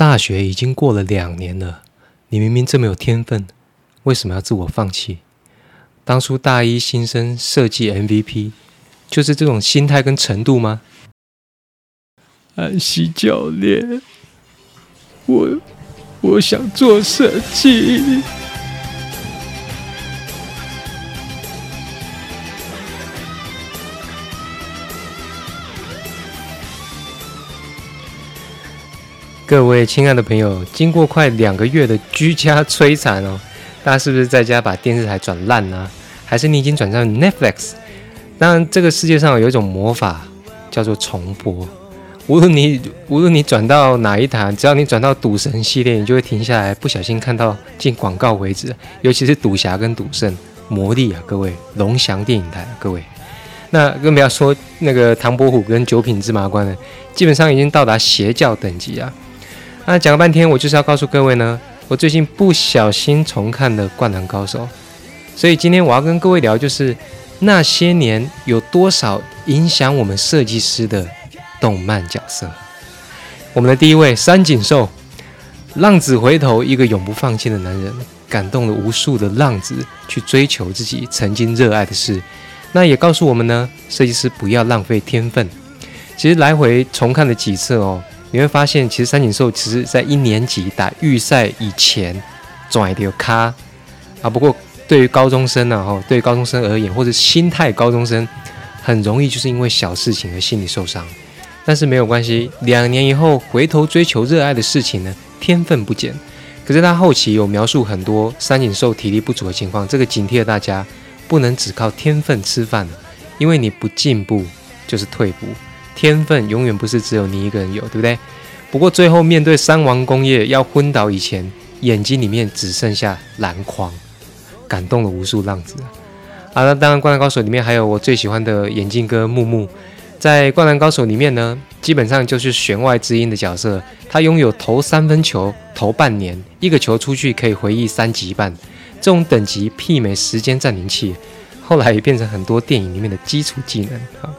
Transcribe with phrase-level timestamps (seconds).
[0.00, 1.82] 大学已经过了两年了，
[2.30, 3.46] 你明明这么有天分，
[4.04, 5.18] 为什么要自我放弃？
[6.06, 8.52] 当初大一新生设计 MVP，
[9.10, 10.80] 就是这种心态跟程度吗？
[12.54, 14.00] 安西教练，
[15.26, 15.60] 我
[16.22, 18.22] 我想做设计。
[29.50, 33.36] 各位亲爱的朋友，经过快两个月的居家摧残哦，
[33.82, 35.90] 大家是不是在家把电视台转烂呢？
[36.24, 37.72] 还是你已经转到 Netflix？
[38.38, 40.20] 当然，这个世界上有一种魔法
[40.70, 41.68] 叫做重播。
[42.28, 48.72] 无论你无论你转到哪一台，只要你转到赌神系列，你就会停下来，不小心看到进广告为止。
[49.00, 50.32] 尤其是赌侠跟赌圣、
[50.68, 53.02] 魔力啊，各位龙翔电影台，各位，
[53.70, 56.76] 那更不要说那个唐伯虎跟九品芝麻官了，
[57.16, 59.12] 基本上已经到达邪教等级啊。
[59.92, 64.60] 那讲了半天，我就是要告诉各位呢，我最近不小心重看了《灌篮高手》，
[65.34, 66.96] 所以今天我要跟各位聊，就是
[67.40, 71.04] 那些年有多少影响我们设计师的
[71.60, 72.48] 动漫角色。
[73.52, 74.88] 我们的第一位三井寿，
[75.74, 77.92] 浪子回头，一个永不放弃的男人，
[78.28, 79.74] 感动了无数的浪子
[80.06, 82.22] 去追求自己曾经热爱的事。
[82.70, 85.50] 那也告诉我们呢，设计师不要浪费天分。
[86.16, 88.00] 其实来回重看了几次哦。
[88.32, 92.20] 你会发现，其实三井寿其实在一年级打预赛以前
[92.68, 93.52] 转一条咖
[94.22, 94.30] 啊。
[94.30, 94.54] 不过
[94.86, 98.26] 对于高中生呢，哈，对于高中生而言，或者心态高中生，
[98.82, 101.04] 很容易就是因为小事情而心理受伤。
[101.64, 106.14] 但是没有关系，两年以后回头追求热爱的事情呢，天分不减。
[106.64, 110.86] 可是他后期有描述很多三井寿体力不足的情况，这个警惕了大家，
[111.26, 112.88] 不能只靠天分吃饭，
[113.38, 114.44] 因为你不进步
[114.86, 115.46] 就是退步。
[115.94, 118.18] 天分永远不是只有你一个人有，对不对？
[118.70, 123.92] 不过最后面对三王工业要昏倒以前，眼睛里面只剩下篮筐，
[124.68, 125.74] 感动了无数浪子。
[126.52, 129.68] 啊，那当然，《灌篮高手》里面还有我最喜欢的眼镜哥木木，
[130.18, 133.82] 在《灌篮高手》里面呢，基本上就是弦外之音的角色。
[134.08, 138.52] 他拥有投三分球投半年，一个球出去可以回忆三级半，
[139.00, 141.14] 这种等级媲美时间暂停器，
[141.62, 144.34] 后来也变成很多电影里面的基础技能啊。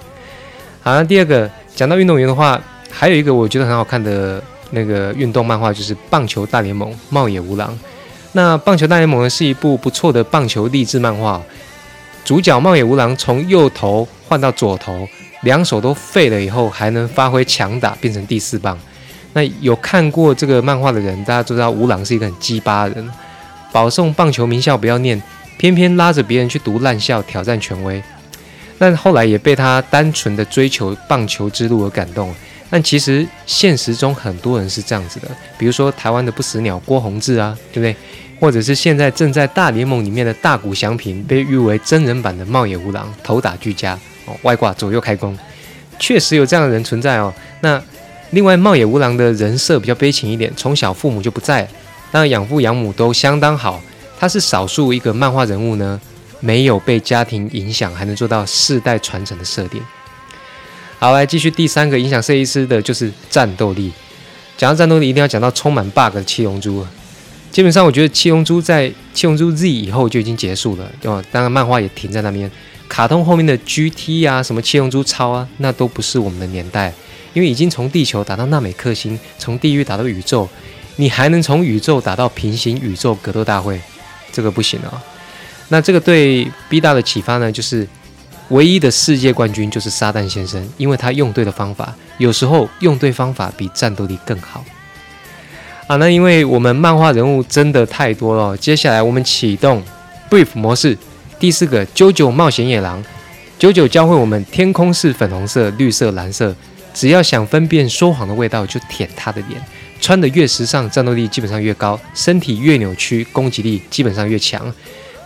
[0.83, 2.59] 好，那第二个讲到运动员的话，
[2.89, 7.77] 还有一个我觉得很好看的那个运动漫画，就是《棒球大联盟》茂野无郎。
[8.31, 11.39] 那《棒球大联盟》呢是一部不错的棒球励志漫画，
[12.25, 15.07] 主角茂野无郎从右投换到左投，
[15.43, 18.75] 两手都废了以后，还能发挥强打，变成第四棒。
[19.33, 23.11] 那有看过这个漫画的人，大家都知道无郎是一个很鸡巴的人，
[23.71, 25.21] 保送棒球名校不要念，
[25.57, 28.01] 偏偏拉着别人去读烂校，挑战权威。
[28.81, 32.33] 但后来也被他单纯的追求棒球之路而感动。
[32.67, 37.95] 但其实现实中很多人是这样子的，比如说台湾的不死鸟郭宏志啊，对不对？
[38.39, 43.93] 或者是现在正在大联盟里面的大谷翔平，被誉为真人版的茂野无郎，头打俱佳
[44.25, 45.37] 哦，外挂左右开弓，
[45.99, 47.31] 确实有这样的人存在哦。
[47.59, 47.79] 那
[48.31, 51.67] 另外茂野无郎的人设比较悲情一点，从小父母就不在，
[52.11, 53.79] 当然养父养母都相当好，
[54.17, 56.01] 他是少数一个漫画人物呢。
[56.41, 59.81] 没有被家庭影响，还能做到世代传承的设定。
[60.99, 63.93] 好，来继续第三个影响设计师的就是战斗力。
[64.57, 66.85] 讲到战斗力，一定要讲到充满 bug 的七龙珠。
[67.51, 71.23] 基本上，我觉得七龙珠在七龙珠 Z 以后就已经结束了，对吧？
[71.31, 72.49] 当然，漫画也停在那边。
[72.87, 76.93] 卡通后面的 GT 啊，什么七龙珠超啊，那都不是我们的年代，
[77.33, 80.47] 因为已经从地球打到纳美克星，从地狱打到宇宙，
[80.97, 83.81] 你还能从宇宙打到平行宇宙格斗大会，
[84.31, 85.01] 这个不行啊。
[85.73, 87.87] 那这个对 B 大的启发呢，就是
[88.49, 94.65] 唯一的世界冠军就是撒旦先生，因为他用对了方法，有时候用对方法比战斗力更好。
[95.87, 99.81] 啊，那因为我们漫画人物真的太多了，接下来我们启动
[100.29, 100.97] Brief 模式，
[101.39, 103.01] 第四个九九冒险野狼，
[103.57, 106.53] 九九教会我们天空是粉红色、绿色、蓝色，
[106.93, 109.61] 只要想分辨说谎的味道，就舔他的脸，
[110.01, 114.73] 穿的越时尚，战斗力基本上越高，身体越扭曲，攻击力基本上越强。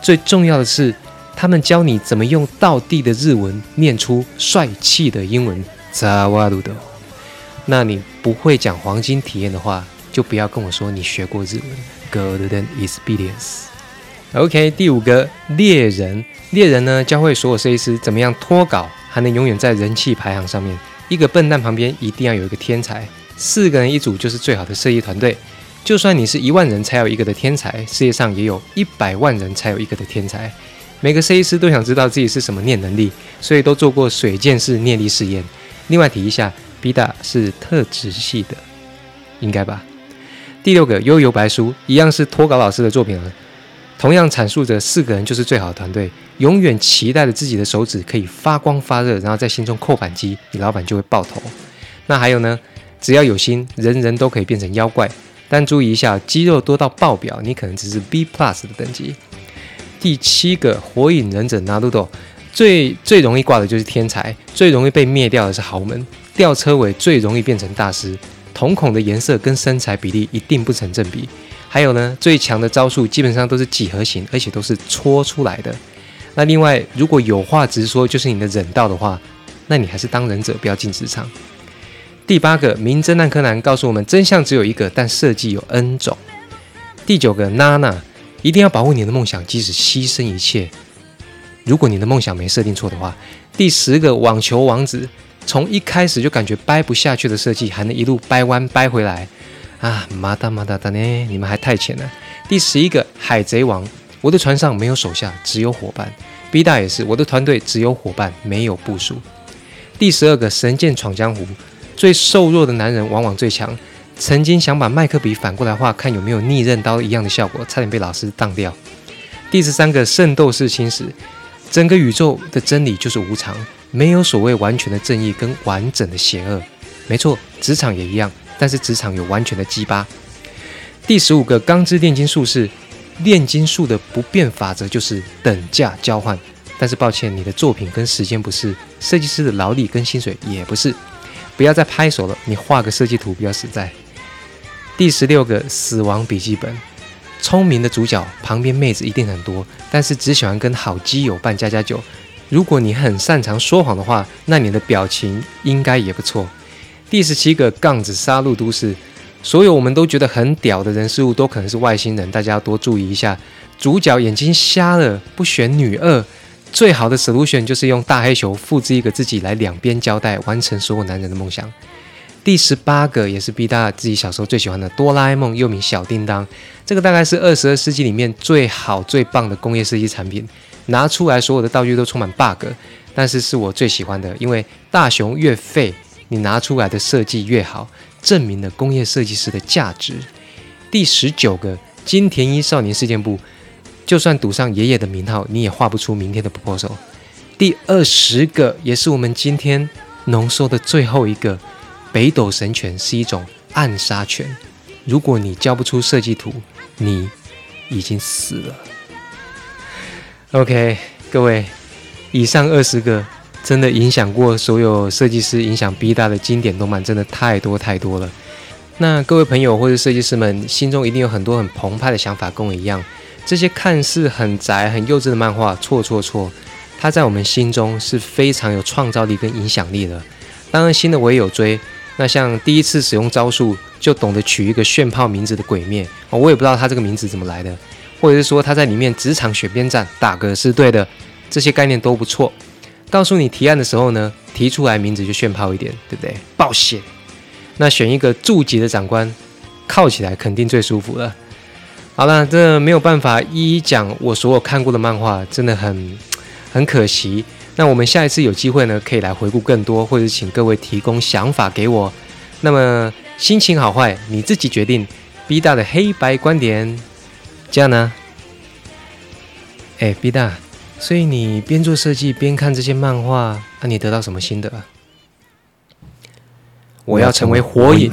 [0.06, 0.94] 最重要的是，
[1.36, 5.66] 他们教你怎么用道地的日文念出帅气的英文。
[5.92, 6.72] 扎瓦鲁德，
[7.66, 12.40] 那你不会讲黄金体验的话，就不要跟我说你学过日文。
[12.40, 13.63] Golden experience。
[14.34, 20.78] OK，第五个猎人，猎人呢教会所有设计师怎么样脱稿，还能永远在人气排行上面。
[21.10, 25.36] 一个笨蛋旁边一定要有一个天才，四个人一组就是最好的设计团队。
[25.86, 30.52] 就算你是一万人才有一个的天才，世界上也有一百万人才有一个的天才。
[31.00, 35.44] 每个设计师都想知道自己是什么念能力，所以都做过水剑式念力试验。
[35.90, 36.52] 另外提一下
[36.82, 38.58] ，B 大是特质系的，
[39.42, 39.84] 应该吧？
[40.64, 43.32] 第六个《悠游白书》一样是脱稿老师的作品了，
[44.00, 46.10] 同样阐述着四个人就是最好的团队，
[46.40, 51.40] 永远期待着自己的手指可以发光发热，然后在心中扣扳机，你老板就会爆头。
[52.08, 52.60] 那还有呢？
[53.00, 55.08] 只要有心，人人都可以变成妖怪。
[55.47, 59.15] 但注意一下，肌肉多到爆表，你可能只是 B plus 的等级。
[60.00, 62.07] 第七个火影忍者拿鲁斗，
[62.53, 66.06] 最最容易挂的就是天才，最容易被灭掉的是豪门，
[66.36, 68.18] 吊车尾最容易变成大师，
[68.53, 71.27] 瞳孔的颜色跟身材比例一定不成正比。
[71.68, 75.75] 还有呢，最强的招数基本上都是几何形，而且都是搓出来的。
[76.36, 79.19] 那另外，如果有话直说就是你的忍道的话，
[79.68, 81.30] 那你还是当忍者，不要进职场。
[82.27, 86.18] 第八个名侦探柯南告诉我们，真相只有一个，但设计有 N 种。
[87.06, 87.95] 第九个娜娜
[88.42, 90.68] 一定要保护你的梦想，即使牺牲一切。
[91.66, 93.16] 如果你的梦想没设定错的话。
[93.57, 95.07] 第十个网球王子
[95.45, 99.25] 从一开始就感觉掰不下去的设计，还能一路掰弯掰回来
[99.80, 100.06] 啊！
[100.18, 101.00] 马达马达达呢？
[101.30, 102.12] 你们还太浅了。
[102.50, 103.88] 第十一个海贼王，
[104.19, 106.12] 我的船上没有手下，只有伙伴。
[106.51, 109.22] B 大也是，我的团队只有伙伴，没有部署。
[109.98, 111.48] 第十二个神剑闯江湖。
[111.95, 113.77] 最瘦弱的男人往往最强。
[114.18, 118.74] 曾经想把麦克笔反过来画，看有没有逆刃刀一样的效果，差点被老师当掉。
[119.51, 121.06] 第十三个圣斗士星矢，
[121.69, 123.53] 整个宇宙的真理就是无常，
[123.92, 126.62] 没有所谓完全的正义跟完整的邪恶。
[127.07, 130.07] 没错，职场也一样，但是职场有完全的鸡巴。
[131.06, 132.69] 第十五个钢之炼金术士，
[133.19, 136.38] 炼金术的不变法则就是等价交换。
[136.80, 140.94] 但是抱歉，你的作品跟时间不是，设计师的劳力跟薪水也不是。
[141.57, 143.92] 不要再拍手了，你画个设计图比较实在。
[144.98, 146.78] 第十六个死亡笔记本，
[147.42, 152.02] 聪明的主角旁边妹子一定很多，但是只喜欢跟好基友办加加酒。
[152.50, 156.48] 如果你很擅长说谎的话，那你的表情应该也不错。
[157.10, 158.96] 第十七个杠子杀戮都市，
[159.42, 163.38] 所有我们都觉得很屌的人事物都可能是外星人，大家要多注意一下。
[163.78, 166.24] 主角眼睛瞎了，不选女二。
[166.75, 171.72] 最好的 solution 就是用大黑球复制一个自己来两边交代，完成所有男人的梦想。
[172.44, 176.45] 第十八个也是 B 大自己小时候最喜欢的哆啦 A 梦，又名小叮当。
[176.86, 180.45] 这个大概是二十二世纪里面最好最棒的工业设计产品，
[180.88, 182.68] 拿出来所有的道具都充满 bug，
[183.13, 185.94] 但是是我最喜欢的，因为大雄越废，
[186.27, 187.89] 你拿出来的设计越好，
[188.22, 190.16] 证明了工业设计师的价值。
[190.92, 193.39] 第十九个金田一少年事件簿。
[194.06, 196.96] 就算赌上爷爷的名号，你也画不出明天的破手。
[197.57, 199.90] 第二十个，也是我们今天
[200.25, 201.57] 浓缩的最后一个，
[202.12, 204.56] 北斗神拳是一种暗杀拳。
[205.06, 206.54] 如果你交不出设计图，
[206.98, 207.30] 你
[207.90, 208.75] 已经死了。
[210.51, 210.98] OK，
[211.31, 211.66] 各位，
[212.31, 213.25] 以上二十个
[213.63, 218.30] 真的影响过所有设计师、影响 B 大的经典动漫，真的太多太多了。
[218.98, 223.04] 那各位朋友或者设计师们，心中一定有很多很澎湃的想法，跟我一样。
[223.45, 226.51] 这些看似很宅、很幼稚的漫画，错错错，
[227.00, 230.21] 它在我们心中是非常有创造力跟影响力的。
[230.71, 231.80] 当然，新的我也有追。
[232.18, 237.77] 那像第一次使用招数就懂得取一个炫炮名字的鬼灭，我也不知道他这个名字怎么来的，
[238.19, 241.06] 或者是说他在里面职场选边站打嗝是对的，
[241.50, 242.51] 这些概念都不错。
[243.09, 246.33] 告诉你提案的时候呢，提出来名字就炫炮一点，对不对？
[246.57, 247.00] 暴血。
[247.77, 249.33] 那选一个驻级的长官，
[249.86, 251.36] 靠起来肯定最舒服了。
[252.17, 256.17] 好了，这没有办法一一讲我所有看过的漫画，真的很
[256.72, 257.43] 很可惜。
[257.75, 262.13] 那我们下一次有机会呢，可以来回顾更多，或者请各位提供想法给我。
[262.62, 265.05] 那么心情好坏你自己决定。
[265.45, 266.98] B 大的黑白观点，
[267.69, 268.13] 这样呢？
[270.00, 270.53] 哎，B 大，
[270.98, 274.72] 所以你边做设计边看这些漫画，那你得到什么心得？
[277.03, 278.10] 我要成为火影。